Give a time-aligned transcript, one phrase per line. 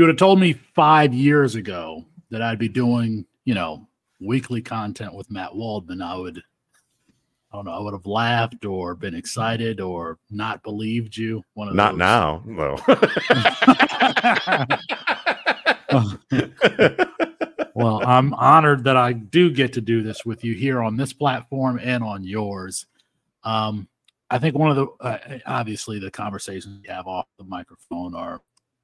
[0.00, 3.86] you would have told me five years ago that I'd be doing, you know,
[4.18, 6.42] weekly content with Matt Waldman, I would,
[7.52, 11.44] I don't know, I would have laughed or been excited or not believed you.
[11.52, 11.98] One of not those.
[11.98, 12.78] now, no.
[17.74, 21.12] well, I'm honored that I do get to do this with you here on this
[21.12, 22.86] platform and on yours.
[23.44, 23.86] Um,
[24.30, 28.40] I think one of the uh, obviously the conversations we have off the microphone are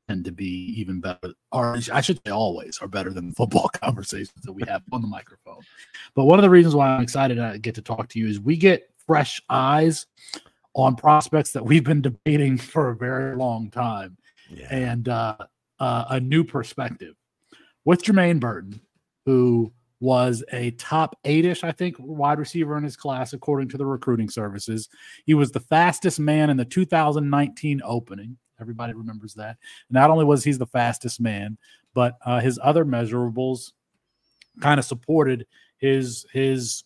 [0.09, 4.43] tend to be even better, or I should say always are better than football conversations
[4.45, 5.61] that we have on the microphone.
[6.15, 8.41] But one of the reasons why I'm excited to get to talk to you is
[8.41, 10.07] we get fresh eyes
[10.75, 14.17] on prospects that we've been debating for a very long time,
[14.51, 14.67] yeah.
[14.71, 15.37] and uh,
[15.81, 17.15] uh, a new perspective
[17.85, 18.81] with Jermaine Burton,
[19.25, 23.87] who was a top eight-ish, I think, wide receiver in his class, according to the
[23.87, 24.89] recruiting services.
[25.25, 28.37] He was the fastest man in the 2019 opening.
[28.61, 29.57] Everybody remembers that.
[29.91, 31.59] Not only was he the fastest man,
[31.95, 33.73] but uh, his other measurables
[34.61, 35.47] kind of supported
[35.79, 36.85] his his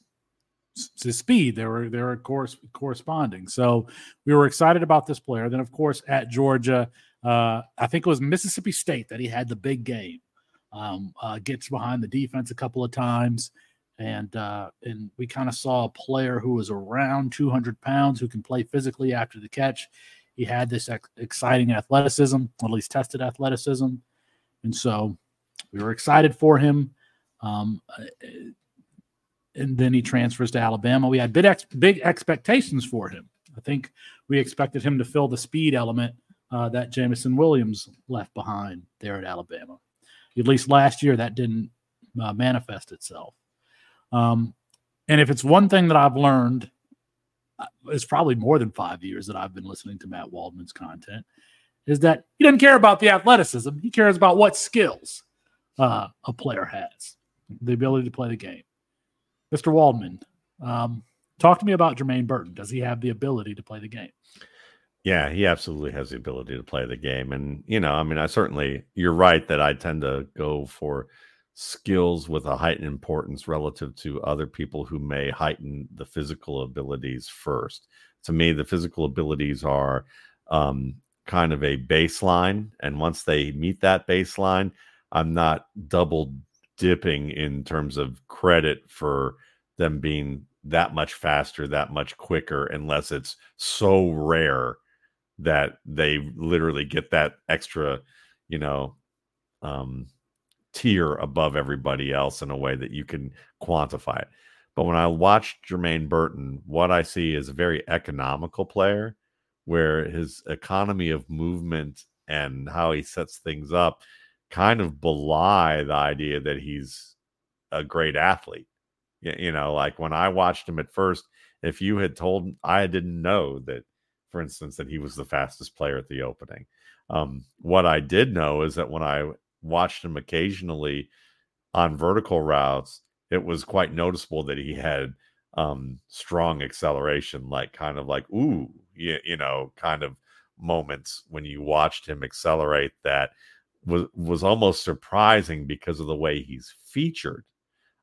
[1.02, 1.56] his speed.
[1.56, 3.48] They were they were course corresponding.
[3.48, 3.86] So
[4.24, 5.48] we were excited about this player.
[5.48, 6.90] Then, of course, at Georgia,
[7.24, 10.20] uh, I think it was Mississippi State that he had the big game.
[10.72, 13.50] Um, uh, gets behind the defense a couple of times,
[13.98, 18.28] and uh, and we kind of saw a player who was around 200 pounds who
[18.28, 19.88] can play physically after the catch.
[20.40, 23.88] He had this ex- exciting athleticism, at least tested athleticism,
[24.64, 25.18] and so
[25.70, 26.94] we were excited for him.
[27.42, 27.82] Um,
[29.54, 31.08] and then he transfers to Alabama.
[31.08, 33.28] We had big ex- big expectations for him.
[33.54, 33.92] I think
[34.30, 36.14] we expected him to fill the speed element
[36.50, 39.78] uh, that Jameson Williams left behind there at Alabama.
[40.38, 41.70] At least last year, that didn't
[42.18, 43.34] uh, manifest itself.
[44.10, 44.54] Um,
[45.06, 46.70] and if it's one thing that I've learned
[47.86, 51.24] it's probably more than five years that I've been listening to Matt Waldman's content,
[51.86, 53.78] is that he doesn't care about the athleticism.
[53.78, 55.22] He cares about what skills
[55.78, 57.16] uh, a player has,
[57.62, 58.62] the ability to play the game.
[59.54, 59.72] Mr.
[59.72, 60.20] Waldman,
[60.62, 61.02] um,
[61.38, 62.54] talk to me about Jermaine Burton.
[62.54, 64.10] Does he have the ability to play the game?
[65.02, 67.32] Yeah, he absolutely has the ability to play the game.
[67.32, 71.08] And, you know, I mean, I certainly, you're right that I tend to go for
[71.62, 77.28] skills with a heightened importance relative to other people who may heighten the physical abilities
[77.28, 77.86] first.
[78.22, 80.06] To me, the physical abilities are
[80.50, 80.94] um,
[81.26, 82.70] kind of a baseline.
[82.80, 84.72] And once they meet that baseline,
[85.12, 86.32] I'm not double
[86.78, 89.34] dipping in terms of credit for
[89.76, 94.78] them being that much faster, that much quicker, unless it's so rare
[95.38, 98.00] that they literally get that extra,
[98.48, 98.96] you know,
[99.60, 100.06] um,
[100.72, 103.32] tier above everybody else in a way that you can
[103.62, 104.28] quantify it.
[104.76, 109.16] But when I watch Jermaine Burton, what I see is a very economical player
[109.64, 114.00] where his economy of movement and how he sets things up
[114.50, 117.16] kind of belie the idea that he's
[117.72, 118.66] a great athlete.
[119.20, 121.28] You know, like when I watched him at first,
[121.62, 123.84] if you had told I didn't know that,
[124.30, 126.66] for instance, that he was the fastest player at the opening.
[127.10, 129.30] Um, what I did know is that when I
[129.62, 131.10] watched him occasionally
[131.74, 135.14] on vertical routes, it was quite noticeable that he had
[135.56, 140.16] um, strong acceleration, like kind of like, ooh, you, you know, kind of
[140.60, 143.30] moments when you watched him accelerate that
[143.86, 147.44] was was almost surprising because of the way he's featured.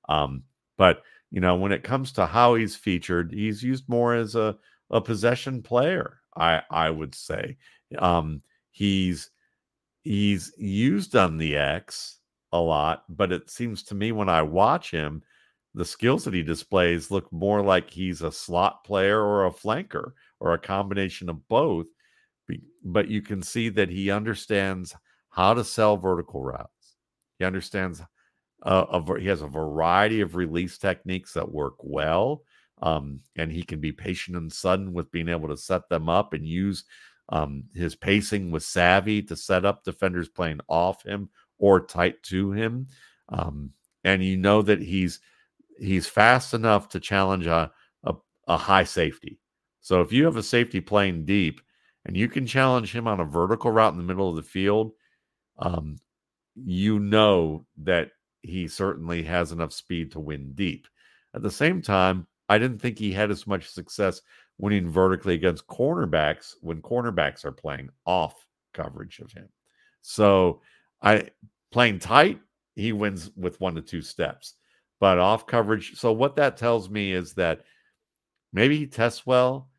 [0.10, 0.44] Um,
[0.78, 4.58] but you know, when it comes to how he's featured, he's used more as a,
[4.90, 7.58] a possession player, I I would say.
[7.98, 8.42] Um,
[8.72, 9.30] he's
[10.08, 12.20] he's used on the X
[12.54, 15.22] a lot, but it seems to me when I watch him,
[15.74, 20.14] the skills that he displays look more like he's a slot player or a flanker
[20.40, 21.88] or a combination of both.
[22.84, 24.96] But you can see that he understands
[25.30, 26.96] how to sell vertical routes.
[27.38, 28.02] He understands
[28.64, 32.44] uh, a, he has a variety of release techniques that work well.
[32.82, 36.34] Um, and he can be patient and sudden with being able to set them up
[36.34, 36.86] and use
[37.30, 42.52] um, his pacing was savvy to set up defenders playing off him or tight to
[42.52, 42.88] him.
[43.30, 43.72] Um,
[44.04, 45.20] and you know that he's
[45.80, 47.72] he's fast enough to challenge a,
[48.04, 48.14] a,
[48.48, 49.40] a high safety.
[49.82, 51.62] So if you have a safety playing deep
[52.06, 54.94] and you can challenge him on a vertical route in the middle of the field,
[55.60, 55.98] um,
[56.56, 60.88] you know that he certainly has enough speed to win deep.
[61.36, 64.22] At the same time, I didn't think he had as much success
[64.58, 69.48] winning vertically against cornerbacks when cornerbacks are playing off coverage of him.
[70.02, 70.62] So
[71.02, 71.30] I
[71.72, 72.40] playing tight,
[72.76, 74.56] he wins with one to two steps.
[75.00, 77.62] But off coverage, so what that tells me is that
[78.52, 79.70] maybe he tests well,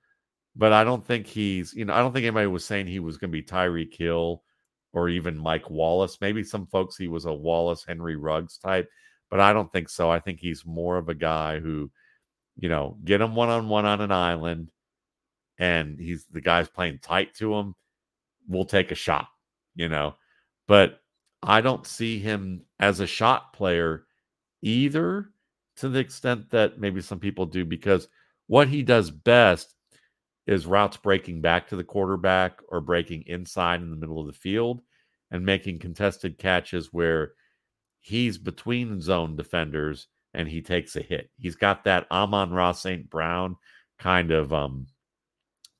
[0.54, 3.16] but I don't think he's, you know, I don't think anybody was saying he was
[3.16, 4.42] going to be Tyreek Hill
[4.92, 6.18] or even Mike Wallace.
[6.20, 8.88] Maybe some folks he was a Wallace Henry Ruggs type,
[9.28, 10.08] but I don't think so.
[10.08, 11.90] I think he's more of a guy who,
[12.58, 14.70] you know, get him one on one on an island,
[15.58, 17.74] and he's the guy's playing tight to him.
[18.48, 19.28] We'll take a shot,
[19.74, 20.16] you know.
[20.66, 21.00] But
[21.42, 24.04] I don't see him as a shot player
[24.62, 25.30] either
[25.76, 28.08] to the extent that maybe some people do, because
[28.48, 29.74] what he does best
[30.46, 34.32] is routes breaking back to the quarterback or breaking inside in the middle of the
[34.32, 34.80] field
[35.30, 37.32] and making contested catches where
[38.00, 41.30] he's between zone defenders and he takes a hit.
[41.38, 43.08] He's got that Amon-Ra St.
[43.08, 43.56] Brown
[43.98, 44.86] kind of um,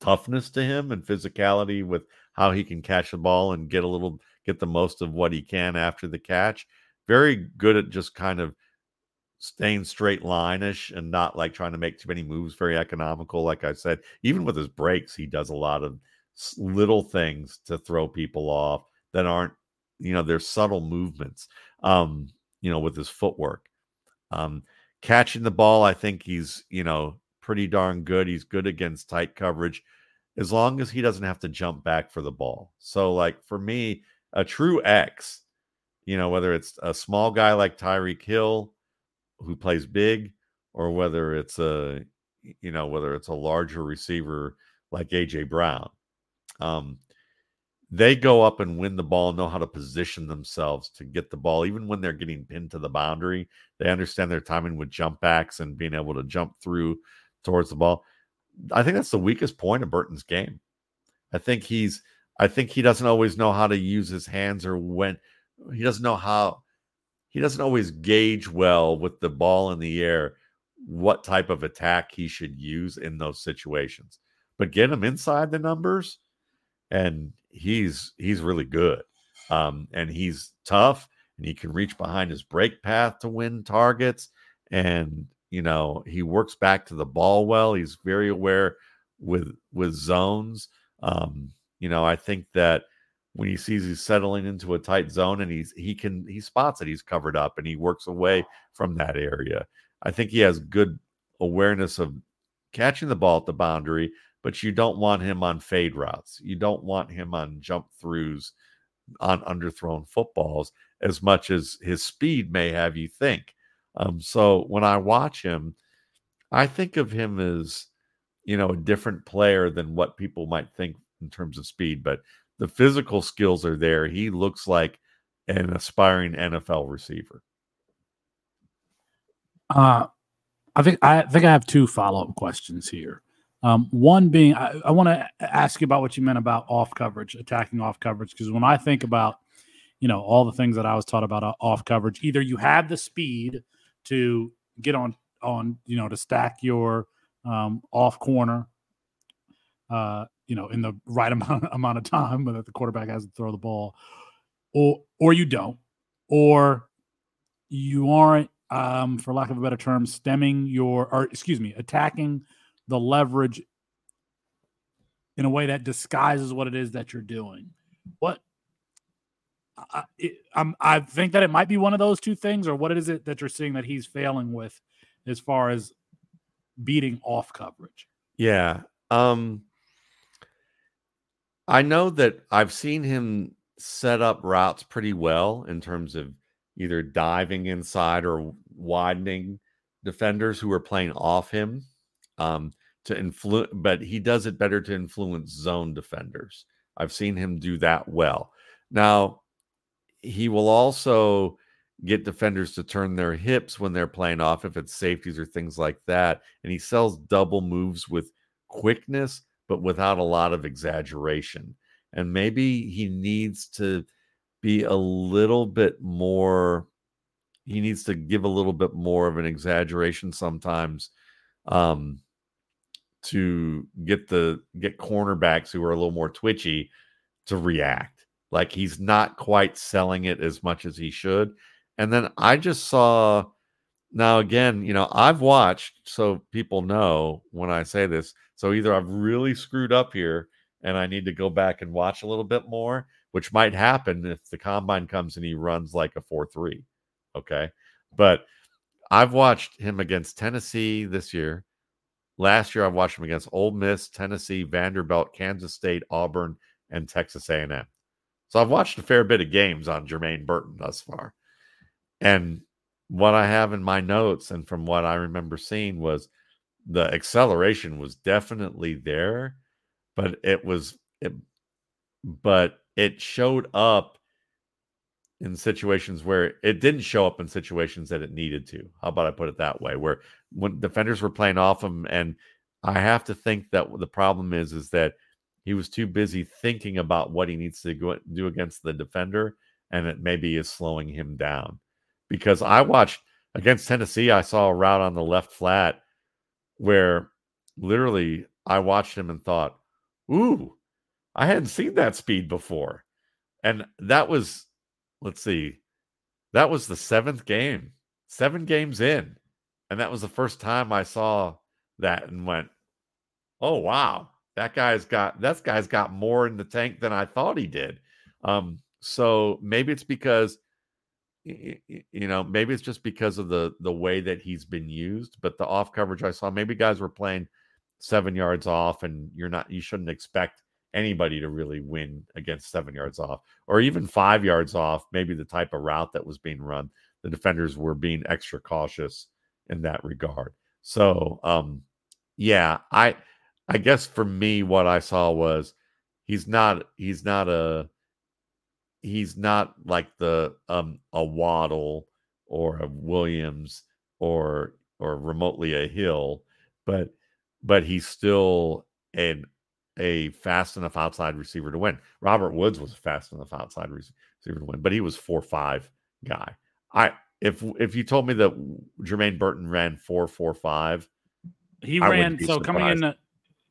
[0.00, 2.02] toughness to him and physicality with
[2.32, 5.32] how he can catch the ball and get a little get the most of what
[5.32, 6.66] he can after the catch.
[7.06, 8.54] Very good at just kind of
[9.38, 13.62] staying straight line-ish and not like trying to make too many moves very economical like
[13.62, 15.98] i said even with his breaks he does a lot of
[16.56, 19.52] little things to throw people off that aren't
[20.00, 21.48] you know they're subtle movements
[21.84, 22.28] um
[22.60, 23.66] you know with his footwork
[24.30, 24.62] um
[25.02, 29.34] catching the ball i think he's you know pretty darn good he's good against tight
[29.34, 29.82] coverage
[30.36, 33.58] as long as he doesn't have to jump back for the ball so like for
[33.58, 34.02] me
[34.32, 35.42] a true x
[36.04, 38.72] you know whether it's a small guy like tyreek hill
[39.38, 40.32] who plays big
[40.74, 42.04] or whether it's a
[42.60, 44.56] you know whether it's a larger receiver
[44.90, 45.90] like AJ Brown.
[46.60, 46.98] Um,
[47.90, 51.36] they go up and win the ball, know how to position themselves to get the
[51.36, 53.48] ball, even when they're getting pinned to the boundary.
[53.78, 56.98] They understand their timing with jump backs and being able to jump through
[57.44, 58.04] towards the ball.
[58.72, 60.60] I think that's the weakest point of Burton's game.
[61.32, 62.02] I think he's
[62.40, 65.18] I think he doesn't always know how to use his hands or when
[65.72, 66.62] he doesn't know how
[67.30, 70.36] he doesn't always gauge well with the ball in the air
[70.86, 74.20] what type of attack he should use in those situations.
[74.58, 76.18] But get him inside the numbers,
[76.90, 79.02] and he's he's really good.
[79.50, 84.30] Um, and he's tough, and he can reach behind his break path to win targets.
[84.70, 87.74] And you know he works back to the ball well.
[87.74, 88.76] He's very aware
[89.20, 90.68] with with zones.
[91.02, 92.84] Um, you know, I think that
[93.34, 96.78] when he sees he's settling into a tight zone and he's he can he spots
[96.78, 99.66] that he's covered up and he works away from that area.
[100.02, 100.98] I think he has good
[101.40, 102.14] awareness of
[102.72, 104.12] catching the ball at the boundary,
[104.42, 106.40] but you don't want him on fade routes.
[106.42, 108.52] You don't want him on jump throughs
[109.20, 113.54] on underthrown footballs as much as his speed may have you think.
[113.96, 115.74] Um, so when I watch him,
[116.52, 117.86] I think of him as
[118.44, 122.20] you know a different player than what people might think in terms of speed, but
[122.58, 124.06] the physical skills are there.
[124.06, 124.98] He looks like
[125.48, 127.42] an aspiring NFL receiver.
[129.70, 130.06] Uh,
[130.74, 133.22] I think I think I have two follow up questions here.
[133.62, 136.94] Um, one being, I, I want to ask you about what you meant about off
[136.94, 139.36] coverage, attacking off coverage, because when I think about,
[139.98, 142.56] you know, all the things that I was taught about uh, off coverage, either you
[142.56, 143.62] have the speed
[144.04, 147.06] to get on on, you know, to stack your
[147.44, 148.68] um, off corner,
[149.90, 153.30] uh, you know, in the right amount amount of time, that the quarterback has to
[153.36, 153.94] throw the ball,
[154.72, 155.78] or or you don't,
[156.28, 156.86] or
[157.70, 162.44] you aren't, um, for lack of a better term, stemming your or excuse me, attacking
[162.88, 163.62] the leverage
[165.36, 167.70] in a way that disguises what it is that you're doing.
[168.18, 168.40] What
[169.78, 170.38] I, it,
[170.80, 173.24] I think that it might be one of those two things, or what is it
[173.26, 174.80] that you're seeing that he's failing with
[175.26, 175.92] as far as
[176.82, 178.08] beating off coverage?
[178.36, 178.82] Yeah.
[179.10, 179.62] Um,
[181.68, 186.32] I know that I've seen him set up routes pretty well in terms of
[186.76, 189.60] either diving inside or widening
[190.04, 191.84] defenders who are playing off him
[192.38, 192.72] um,
[193.08, 196.64] to influence, but he does it better to influence zone defenders.
[196.96, 198.52] I've seen him do that well.
[198.90, 199.42] Now,
[200.22, 201.58] he will also
[202.04, 205.78] get defenders to turn their hips when they're playing off if it's safeties or things
[205.78, 206.42] like that.
[206.62, 208.32] And he sells double moves with
[208.68, 211.74] quickness but without a lot of exaggeration.
[212.14, 214.04] And maybe he needs to
[214.62, 216.88] be a little bit more,
[217.66, 221.10] he needs to give a little bit more of an exaggeration sometimes
[221.66, 222.20] um,
[223.22, 226.90] to get the get cornerbacks who are a little more twitchy
[227.46, 228.26] to react.
[228.50, 231.54] Like he's not quite selling it as much as he should.
[231.98, 233.44] And then I just saw
[234.12, 238.92] now again, you know, I've watched so people know when I say this so either
[238.92, 240.48] I've really screwed up here
[240.82, 244.26] and I need to go back and watch a little bit more, which might happen
[244.26, 246.82] if the combine comes and he runs like a 4 3.
[247.36, 247.70] Okay.
[248.16, 248.46] But
[249.12, 251.64] I've watched him against Tennessee this year.
[252.38, 256.56] Last year, I've watched him against Ole Miss, Tennessee, Vanderbilt, Kansas State, Auburn,
[256.88, 257.84] and Texas A&M.
[258.48, 261.34] So I've watched a fair bit of games on Jermaine Burton thus far.
[262.20, 262.62] And
[263.08, 266.28] what I have in my notes and from what I remember seeing was
[266.86, 269.56] the acceleration was definitely there,
[270.16, 271.32] but it was it,
[272.24, 274.18] but it showed up
[275.40, 278.88] in situations where it didn't show up in situations that it needed to.
[279.00, 279.96] How about I put it that way?
[279.96, 280.20] Where
[280.52, 282.34] when defenders were playing off him, and
[282.82, 285.14] I have to think that the problem is is that
[285.64, 289.56] he was too busy thinking about what he needs to go, do against the defender,
[289.90, 291.78] and it maybe is slowing him down.
[292.28, 293.20] Because I watched
[293.54, 296.02] against Tennessee, I saw a route on the left flat
[296.76, 297.30] where
[297.76, 299.78] literally I watched him and thought,
[300.30, 300.76] "Ooh,
[301.34, 303.04] I hadn't seen that speed before,"
[303.62, 304.67] and that was
[305.22, 305.76] let's see,
[306.52, 307.92] that was the seventh game,
[308.26, 309.36] seven games in.
[309.90, 311.56] And that was the first time I saw
[311.98, 312.68] that and went,
[313.60, 317.58] oh, wow, that guy's got, that guy's got more in the tank than I thought
[317.58, 318.00] he did.
[318.44, 320.58] Um, so maybe it's because,
[321.44, 325.38] you know, maybe it's just because of the the way that he's been used.
[325.40, 327.48] But the off coverage I saw, maybe guys were playing
[328.00, 330.62] seven yards off, and you're not, you shouldn't expect
[330.94, 335.44] anybody to really win against seven yards off or even five yards off, maybe the
[335.44, 336.90] type of route that was being run.
[337.22, 339.26] The defenders were being extra cautious
[339.68, 340.54] in that regard.
[340.82, 341.82] So, um,
[342.36, 343.16] yeah, I,
[343.68, 345.74] I guess for me, what I saw was
[346.24, 347.88] he's not, he's not a,
[349.02, 352.06] he's not like the, um, a Waddle
[352.46, 353.82] or a Williams
[354.20, 356.42] or, or remotely a Hill,
[356.86, 357.10] but,
[357.62, 359.44] but he's still an
[359.98, 361.98] a fast enough outside receiver to win.
[362.20, 365.90] Robert Woods was a fast enough outside receiver to win, but he was four five
[366.24, 366.54] guy.
[366.92, 368.52] I if if you told me that
[369.02, 371.08] Jermaine Burton ran four four five,
[371.82, 373.14] he I ran so coming in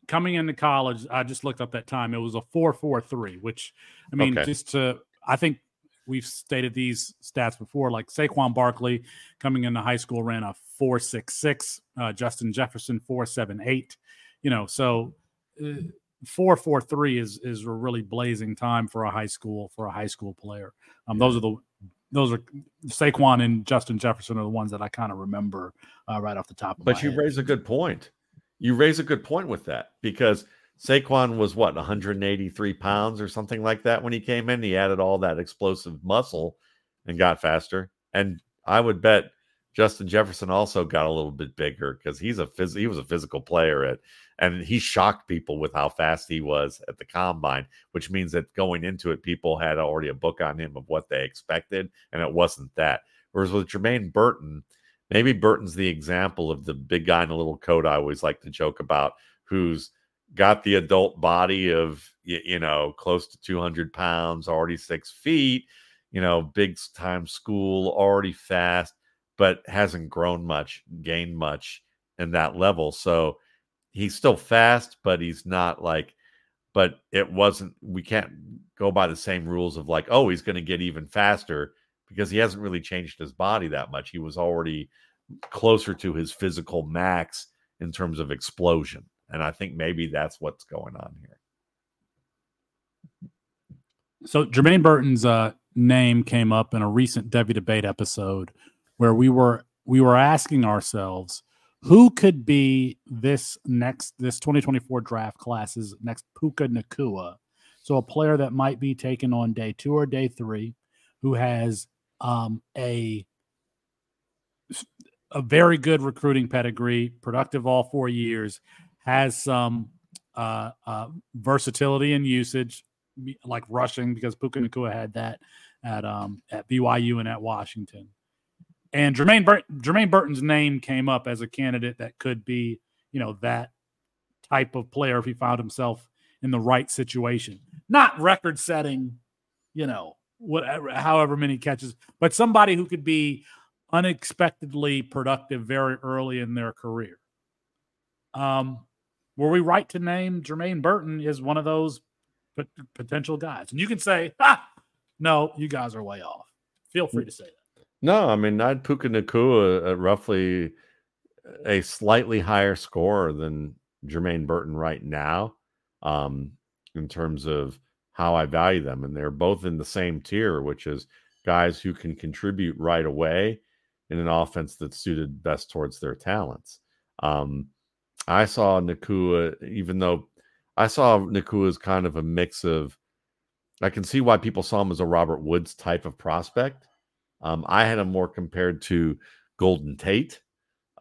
[0.08, 1.06] coming into college.
[1.10, 2.14] I just looked up that time.
[2.14, 3.74] It was a four four three, which
[4.12, 4.46] I mean, okay.
[4.46, 5.60] just to I think
[6.06, 7.92] we've stated these stats before.
[7.92, 9.04] Like Saquon Barkley
[9.40, 11.82] coming into high school ran a four six six.
[12.00, 13.98] Uh, Justin Jefferson four seven eight.
[14.42, 15.14] You know, so.
[15.64, 15.82] Uh,
[16.26, 19.92] four four three is is a really blazing time for a high school for a
[19.92, 20.74] high school player.
[21.08, 21.56] Um, those are the
[22.12, 22.42] those are
[22.88, 25.74] Saquon and Justin Jefferson are the ones that I kind of remember
[26.10, 26.78] uh, right off the top.
[26.80, 27.20] but you head.
[27.20, 28.12] raise a good point.
[28.60, 30.46] You raise a good point with that because
[30.80, 34.64] Saquon was what 183 pounds or something like that when he came in.
[34.64, 36.56] He added all that explosive muscle
[37.06, 37.92] and got faster.
[38.14, 39.26] And I would bet
[39.78, 43.04] Justin Jefferson also got a little bit bigger because he's a phys- he was a
[43.04, 44.00] physical player at
[44.40, 48.52] and he shocked people with how fast he was at the combine, which means that
[48.56, 52.24] going into it, people had already a book on him of what they expected, and
[52.24, 53.02] it wasn't that.
[53.34, 54.64] Whereas with Jermaine Burton,
[55.12, 58.42] maybe Burton's the example of the big guy in a little coat I always like
[58.42, 59.92] to joke about, who's
[60.34, 65.66] got the adult body of you know close to 200 pounds, already six feet,
[66.12, 68.96] you know, big time school, already fast,
[69.38, 71.84] but hasn't grown much, gained much
[72.18, 72.92] in that level.
[72.92, 73.38] So
[73.92, 76.16] he's still fast, but he's not like,
[76.74, 78.32] but it wasn't, we can't
[78.78, 81.74] go by the same rules of like, oh, he's going to get even faster
[82.08, 84.10] because he hasn't really changed his body that much.
[84.10, 84.90] He was already
[85.50, 87.48] closer to his physical max
[87.80, 89.06] in terms of explosion.
[89.30, 91.40] And I think maybe that's what's going on here.
[94.26, 98.52] So Jermaine Burton's uh, name came up in a recent Devy debate episode
[98.98, 101.44] where we were we were asking ourselves
[101.84, 107.36] who could be this next this 2024 draft class's next Puka Nacua.
[107.82, 110.76] So a player that might be taken on day two or day three,
[111.22, 111.88] who has
[112.20, 113.26] um, a
[115.32, 118.60] a very good recruiting pedigree, productive all four years,
[119.06, 119.90] has some
[120.36, 122.84] uh, uh, versatility and usage,
[123.46, 125.40] like rushing because Puka Nacua had that
[125.84, 128.10] at um, at BYU and at Washington.
[128.94, 132.80] And Jermaine Bur- Jermaine Burton's name came up as a candidate that could be,
[133.12, 133.72] you know, that
[134.50, 136.10] type of player if he found himself
[136.42, 137.60] in the right situation.
[137.90, 139.20] Not record setting,
[139.74, 143.44] you know, whatever however many catches, but somebody who could be
[143.92, 147.18] unexpectedly productive very early in their career.
[148.34, 148.80] Um,
[149.36, 152.02] were we right to name Jermaine Burton as one of those
[152.94, 153.72] potential guys?
[153.72, 154.68] And you can say, ah,
[155.20, 156.46] no, you guys are way off.
[156.92, 157.57] Feel free to say that.
[158.02, 160.74] No, I mean I'd Puka Nacua at roughly
[161.66, 163.76] a slightly higher score than
[164.06, 165.56] Jermaine Burton right now,
[166.04, 166.52] um,
[166.96, 167.80] in terms of
[168.14, 171.08] how I value them, and they're both in the same tier, which is
[171.46, 173.60] guys who can contribute right away
[174.10, 176.80] in an offense that's suited best towards their talents.
[177.24, 177.68] Um,
[178.28, 180.28] I saw Nacua, even though
[180.76, 182.98] I saw Nacua as kind of a mix of
[183.82, 186.88] I can see why people saw him as a Robert Woods type of prospect.
[187.42, 189.18] Um, I had him more compared to
[189.58, 190.42] Golden Tate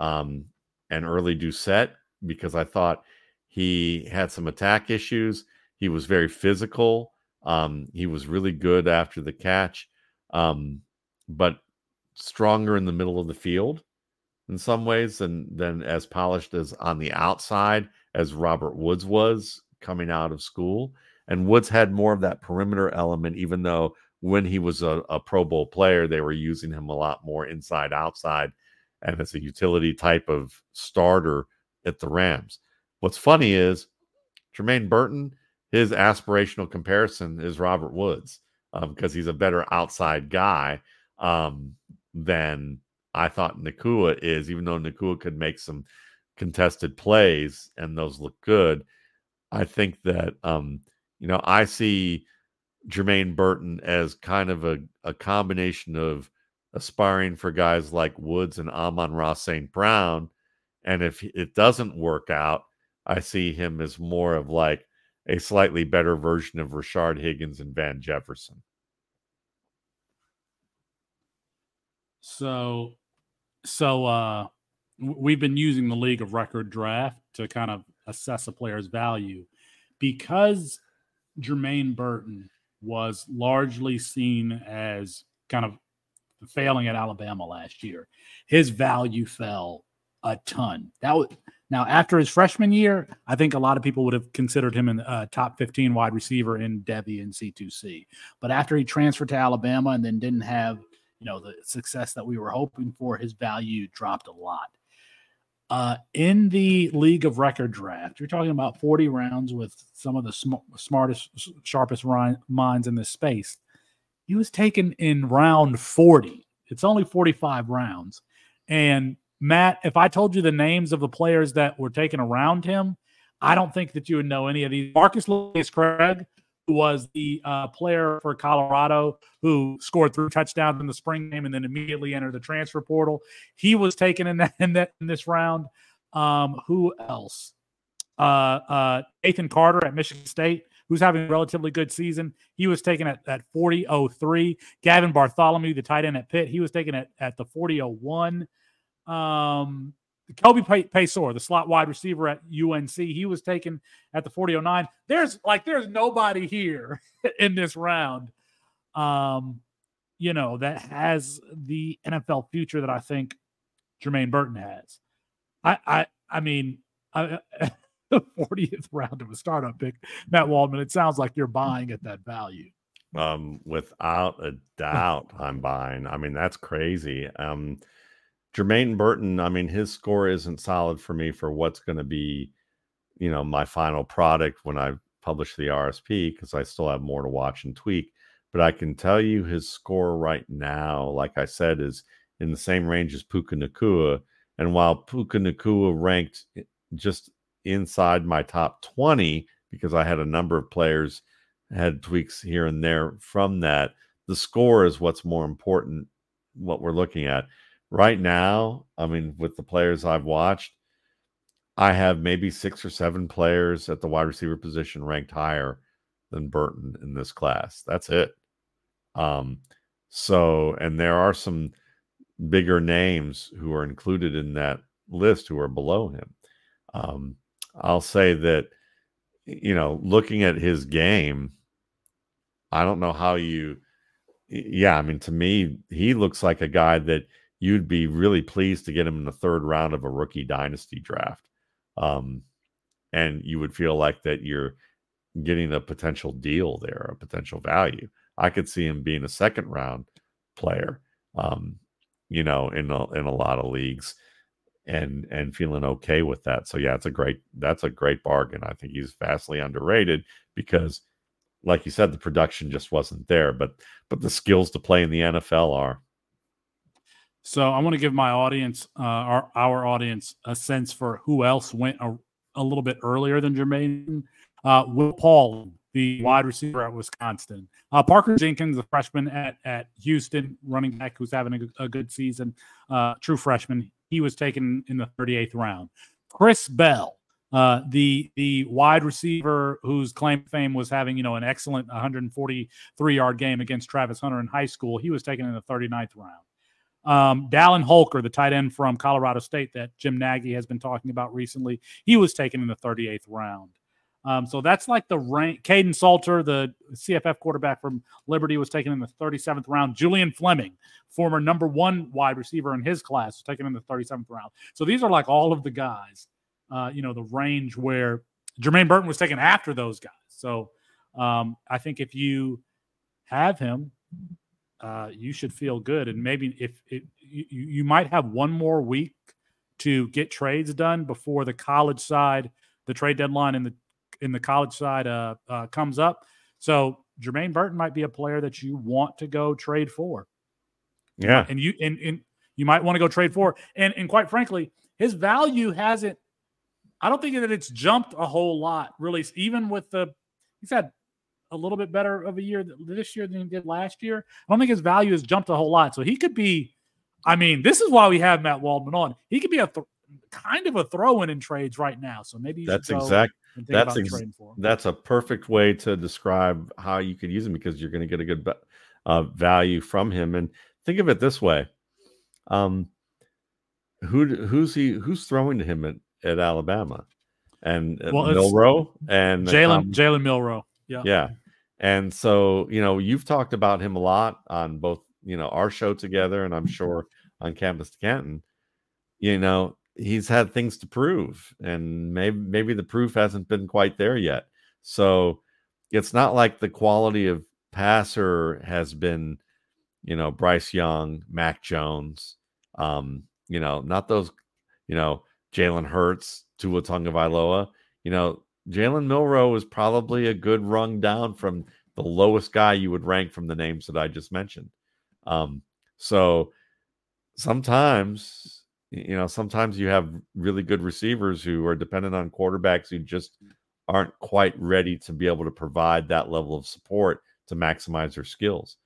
[0.00, 0.44] um,
[0.90, 1.90] and early Doucette
[2.24, 3.02] because I thought
[3.48, 5.44] he had some attack issues.
[5.76, 7.12] He was very physical.
[7.44, 9.88] Um, he was really good after the catch,
[10.32, 10.80] um,
[11.28, 11.58] but
[12.14, 13.82] stronger in the middle of the field
[14.48, 19.62] in some ways than than as polished as on the outside as Robert Woods was
[19.80, 20.92] coming out of school.
[21.28, 25.20] And Woods had more of that perimeter element, even though when he was a, a
[25.20, 28.52] Pro Bowl player, they were using him a lot more inside outside
[29.02, 31.46] and as a utility type of starter
[31.84, 32.60] at the Rams.
[33.00, 33.88] What's funny is
[34.56, 35.34] Jermaine Burton,
[35.70, 38.40] his aspirational comparison is Robert Woods
[38.72, 40.80] because um, he's a better outside guy
[41.18, 41.74] um,
[42.14, 42.78] than
[43.14, 45.84] I thought Nacua is, even though Nacua could make some
[46.36, 48.84] contested plays and those look good.
[49.52, 50.80] I think that, um,
[51.18, 52.26] you know, I see
[52.88, 56.30] Jermaine Burton as kind of a, a combination of
[56.72, 59.72] aspiring for guys like Woods and Amon-Ra St.
[59.72, 60.30] Brown.
[60.84, 62.62] And if it doesn't work out,
[63.06, 64.86] I see him as more of like
[65.28, 68.62] a slightly better version of Rashard Higgins and Van Jefferson.
[72.20, 72.94] So,
[73.64, 74.46] so uh,
[74.98, 79.44] we've been using the league of record draft to kind of assess a player's value
[79.98, 80.78] because
[81.40, 82.50] Jermaine Burton
[82.82, 85.78] was largely seen as kind of
[86.48, 88.08] failing at Alabama last year.
[88.46, 89.84] His value fell
[90.22, 90.90] a ton.
[91.02, 91.28] That was
[91.70, 94.88] now after his freshman year, I think a lot of people would have considered him
[94.88, 98.06] a uh, top 15 wide receiver in Devy and C2C.
[98.40, 100.78] But after he transferred to Alabama and then didn't have,
[101.18, 104.68] you know, the success that we were hoping for, his value dropped a lot.
[105.68, 110.24] Uh, in the league of record draft, you're talking about 40 rounds with some of
[110.24, 111.30] the sm- smartest,
[111.64, 112.04] sharpest
[112.48, 113.56] minds in this space.
[114.26, 116.46] He was taken in round 40.
[116.68, 118.22] It's only 45 rounds.
[118.68, 122.64] And Matt, if I told you the names of the players that were taken around
[122.64, 122.96] him,
[123.40, 124.94] I don't think that you would know any of these.
[124.94, 126.24] Marcus Louis-Craig, who
[126.68, 131.54] was the uh, player for Colorado who scored three touchdowns in the spring game and
[131.54, 133.20] then immediately entered the transfer portal.
[133.54, 135.66] He was taken in that in, that, in this round.
[136.12, 137.52] Um, who else?
[138.18, 142.32] Uh, uh, Nathan Carter at Michigan State, who's having a relatively good season.
[142.54, 144.56] He was taken at, at 40.03.
[144.82, 148.46] Gavin Bartholomew, the tight end at Pitt, he was taken at, at the 40.01.
[149.12, 149.92] Um,
[150.42, 153.80] Kobe Paysour, the slot wide receiver at UNC, he was taken
[154.12, 154.88] at the 4009.
[155.08, 157.00] There's like there's nobody here
[157.38, 158.30] in this round,
[158.94, 159.60] um,
[160.18, 163.36] you know, that has the NFL future that I think
[164.04, 164.98] Jermaine Burton has.
[165.62, 166.78] I I I mean,
[167.14, 169.94] the 40th round of a startup pick,
[170.28, 170.80] Matt Waldman.
[170.80, 172.70] It sounds like you're buying at that value.
[173.14, 176.06] Um, without a doubt, I'm buying.
[176.06, 177.28] I mean, that's crazy.
[177.38, 177.78] Um,
[178.56, 182.50] Jermaine Burton, I mean, his score isn't solid for me for what's going to be,
[183.18, 187.22] you know, my final product when I publish the RSP because I still have more
[187.22, 188.10] to watch and tweak.
[188.52, 192.04] But I can tell you his score right now, like I said, is
[192.40, 194.22] in the same range as Puka Nacua.
[194.56, 196.62] And while Puka Nacua ranked eh,
[196.94, 197.28] just
[197.66, 201.20] inside my top 20, because I had a number of players
[201.70, 203.90] had tweaks here and there from that,
[204.28, 206.06] the score is what's more important,
[206.54, 207.44] what we're looking at
[207.90, 210.72] right now, I mean, with the players I've watched,
[211.76, 215.78] I have maybe six or seven players at the wide receiver position ranked higher
[216.30, 217.82] than Burton in this class.
[217.86, 218.34] That's it.
[219.14, 219.58] Um,
[220.08, 221.72] so, and there are some
[222.48, 226.34] bigger names who are included in that list who are below him.
[226.94, 227.36] Um,
[227.80, 228.68] I'll say that,
[229.44, 231.52] you know, looking at his game,
[232.72, 233.78] I don't know how you,
[234.48, 237.26] yeah, I mean, to me, he looks like a guy that
[237.66, 241.00] you'd be really pleased to get him in the third round of a rookie dynasty
[241.00, 241.48] draft.
[241.96, 242.42] Um,
[243.12, 244.76] and you would feel like that you're
[245.42, 248.08] getting a potential deal there, a potential value.
[248.38, 250.04] I could see him being a second round
[250.56, 251.00] player,
[251.36, 251.76] um,
[252.28, 254.14] you know, in a, in a lot of leagues
[254.86, 256.68] and and feeling okay with that.
[256.68, 258.62] So yeah, it's a great that's a great bargain.
[258.62, 260.24] I think he's vastly underrated
[260.54, 261.00] because
[261.64, 263.74] like you said the production just wasn't there, but
[264.08, 266.00] but the skills to play in the NFL are.
[267.46, 271.44] So I want to give my audience, uh, our our audience, a sense for who
[271.44, 272.18] else went a,
[272.56, 274.24] a little bit earlier than Jermaine.
[274.64, 277.68] Uh, Will Paul, the wide receiver at Wisconsin.
[277.92, 282.10] Uh, Parker Jenkins, the freshman at at Houston, running back who's having a, a good
[282.10, 282.52] season,
[282.90, 283.92] uh, true freshman.
[284.10, 285.88] He was taken in the 38th round.
[286.28, 287.16] Chris Bell,
[287.52, 293.14] Uh, the the wide receiver whose claim fame was having you know an excellent 143
[293.14, 296.42] yard game against Travis Hunter in high school, he was taken in the 39th round.
[297.06, 301.10] Um, Dallin Holker, the tight end from Colorado State that Jim Nagy has been talking
[301.10, 303.70] about recently, he was taken in the 38th round.
[304.24, 305.62] Um, so that's like the rank.
[305.62, 309.94] Kaidon Salter, the CFF quarterback from Liberty, was taken in the 37th round.
[309.94, 310.72] Julian Fleming,
[311.08, 314.50] former number one wide receiver in his class, was taken in the 37th round.
[314.74, 316.26] So these are like all of the guys,
[316.72, 318.22] uh, you know, the range where
[318.60, 320.12] Jermaine Burton was taken after those guys.
[320.26, 320.70] So
[321.16, 322.60] um, I think if you
[323.26, 323.92] have him,
[324.86, 326.06] uh, you should feel good.
[326.06, 329.14] And maybe if it, you, you might have one more week
[329.80, 332.50] to get trades done before the college side,
[332.86, 333.74] the trade deadline in the
[334.20, 336.24] in the college side uh, uh, comes up.
[336.60, 340.28] So Jermaine Burton might be a player that you want to go trade for.
[341.18, 342.20] Yeah, and you and, and
[342.54, 343.56] you might want to go trade for.
[343.74, 346.16] And and quite frankly, his value hasn't.
[347.00, 349.24] I don't think that it's jumped a whole lot, really.
[349.34, 350.14] Even with the,
[350.60, 350.92] he's had
[351.50, 354.24] a little bit better of a year this year than he did last year.
[354.48, 355.94] I don't think his value has jumped a whole lot.
[355.94, 356.74] So he could be.
[357.24, 359.16] I mean, this is why we have Matt Waldman on.
[359.28, 359.86] He could be a th-
[360.30, 362.22] kind of a throw-in in trades right now.
[362.22, 363.32] So maybe that's exact.
[363.68, 364.22] That's ex-
[364.58, 368.06] that's a perfect way to describe how you could use him because you're going to
[368.06, 368.46] get a good
[369.06, 370.34] uh, value from him.
[370.34, 370.50] And
[370.84, 371.66] think of it this way:
[372.48, 372.88] um,
[374.02, 377.06] who who's he who's throwing to him at, at Alabama?
[377.62, 380.65] And uh, well, Milroe and Jalen Jalen Milroe.
[380.88, 381.02] Yeah.
[381.04, 381.28] Yeah.
[381.80, 385.70] And so, you know, you've talked about him a lot on both, you know, our
[385.70, 387.06] show together and I'm sure
[387.40, 388.42] on Campus to Canton.
[389.18, 393.98] You know, he's had things to prove and maybe maybe the proof hasn't been quite
[393.98, 394.46] there yet.
[394.82, 395.40] So,
[395.92, 399.38] it's not like the quality of passer has been,
[400.04, 402.36] you know, Bryce Young, Mac Jones,
[402.78, 404.30] um, you know, not those,
[404.88, 405.22] you know,
[405.54, 407.68] Jalen Hurts, Tua Tagovailoa.
[408.04, 412.90] You know, Jalen Milroe is probably a good rung down from the lowest guy you
[412.90, 414.70] would rank from the names that I just mentioned.
[415.26, 415.62] Um,
[415.96, 416.52] so
[417.36, 422.98] sometimes, you know, sometimes you have really good receivers who are dependent on quarterbacks who
[422.98, 423.38] just
[423.88, 428.24] aren't quite ready to be able to provide that level of support to maximize their
[428.24, 428.76] skills.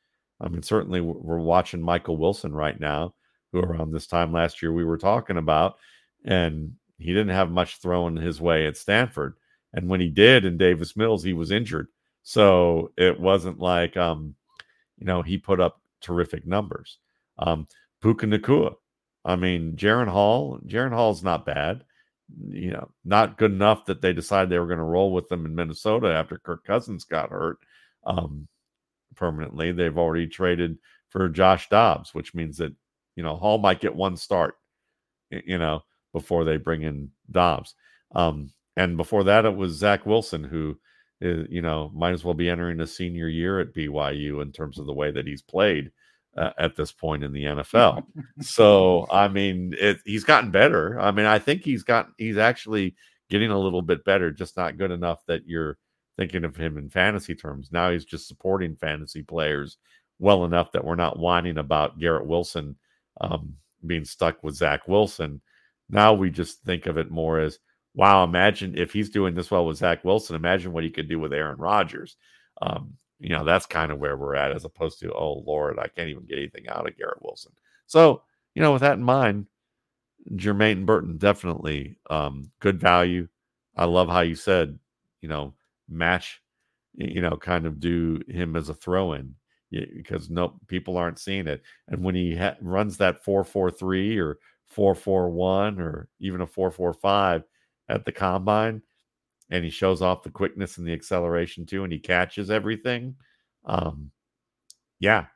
[0.41, 3.15] I mean, certainly we're watching Michael Wilson right now,
[3.53, 5.77] who around this time last year we were talking about,
[6.25, 9.35] and he didn't have much thrown his way at Stanford.
[9.73, 11.89] And when he did in Davis Mills, he was injured.
[12.23, 14.35] So it wasn't like, um,
[14.99, 16.99] you know, he put up terrific numbers.
[17.39, 17.67] Um,
[18.03, 18.75] Puka Nacua.
[19.25, 21.85] I mean, Jaren Hall, Jaren Hall's not bad.
[22.49, 25.47] You know, not good enough that they decided they were going to roll with them
[25.47, 27.59] in Minnesota after Kirk Cousins got hurt
[28.05, 28.47] um,
[29.17, 29.73] permanently.
[29.73, 30.79] They've already traded
[31.09, 32.73] for Josh Dobbs, which means that,
[33.17, 34.55] you know, Hall might get one start,
[35.31, 37.75] you know, before they bring in Dobbs.
[38.15, 40.79] Um, and before that, it was Zach Wilson, who,
[41.21, 44.79] is, you know, might as well be entering a senior year at BYU in terms
[44.79, 45.91] of the way that he's played
[46.37, 48.05] uh, at this point in the NFL.
[48.41, 50.99] so, I mean, it, he's gotten better.
[51.01, 52.95] I mean, I think he's gotten, he's actually
[53.29, 55.79] getting a little bit better, just not good enough that you're
[56.17, 57.71] thinking of him in fantasy terms.
[57.73, 59.79] Now he's just supporting fantasy players
[60.19, 62.77] well enough that we're not whining about Garrett Wilson
[63.21, 63.55] um,
[63.87, 65.41] being stuck with Zach Wilson.
[65.89, 67.59] Now we just think of it more as,
[68.01, 71.19] wow, imagine if he's doing this well with Zach Wilson, imagine what he could do
[71.19, 72.17] with Aaron Rodgers.
[72.63, 75.87] Um, you know, that's kind of where we're at as opposed to, oh, Lord, I
[75.87, 77.53] can't even get anything out of Garrett Wilson.
[77.87, 78.23] So,
[78.55, 79.49] you know, with that in mind,
[80.33, 83.29] Jermaine Burton definitely um, good value.
[83.77, 84.79] I love how you said,
[85.21, 85.53] you know,
[85.87, 86.41] match,
[86.95, 89.35] you know, kind of do him as a throw in
[89.71, 91.61] because no people aren't seeing it.
[91.89, 97.45] And when he ha- runs that 443 or 441 or even a 445,
[97.91, 98.83] at the combine
[99.51, 103.15] and he shows off the quickness and the acceleration too and he catches everything
[103.67, 104.11] um
[105.01, 105.27] yeah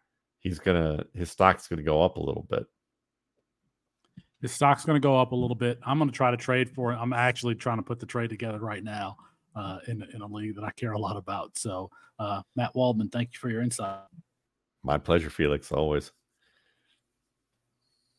[0.45, 2.65] he's gonna his stock's gonna go up a little bit.
[4.41, 5.81] His stock's gonna go up a little bit.
[5.85, 6.97] I'm gonna try to trade for it.
[6.97, 9.17] I'm actually trying to put the trade together right now
[9.57, 11.59] uh, in, in a league that i care a lot about.
[11.59, 11.91] So
[12.21, 13.99] uh, matt waldman thank you for your insight.
[14.85, 16.13] My pleasure felix always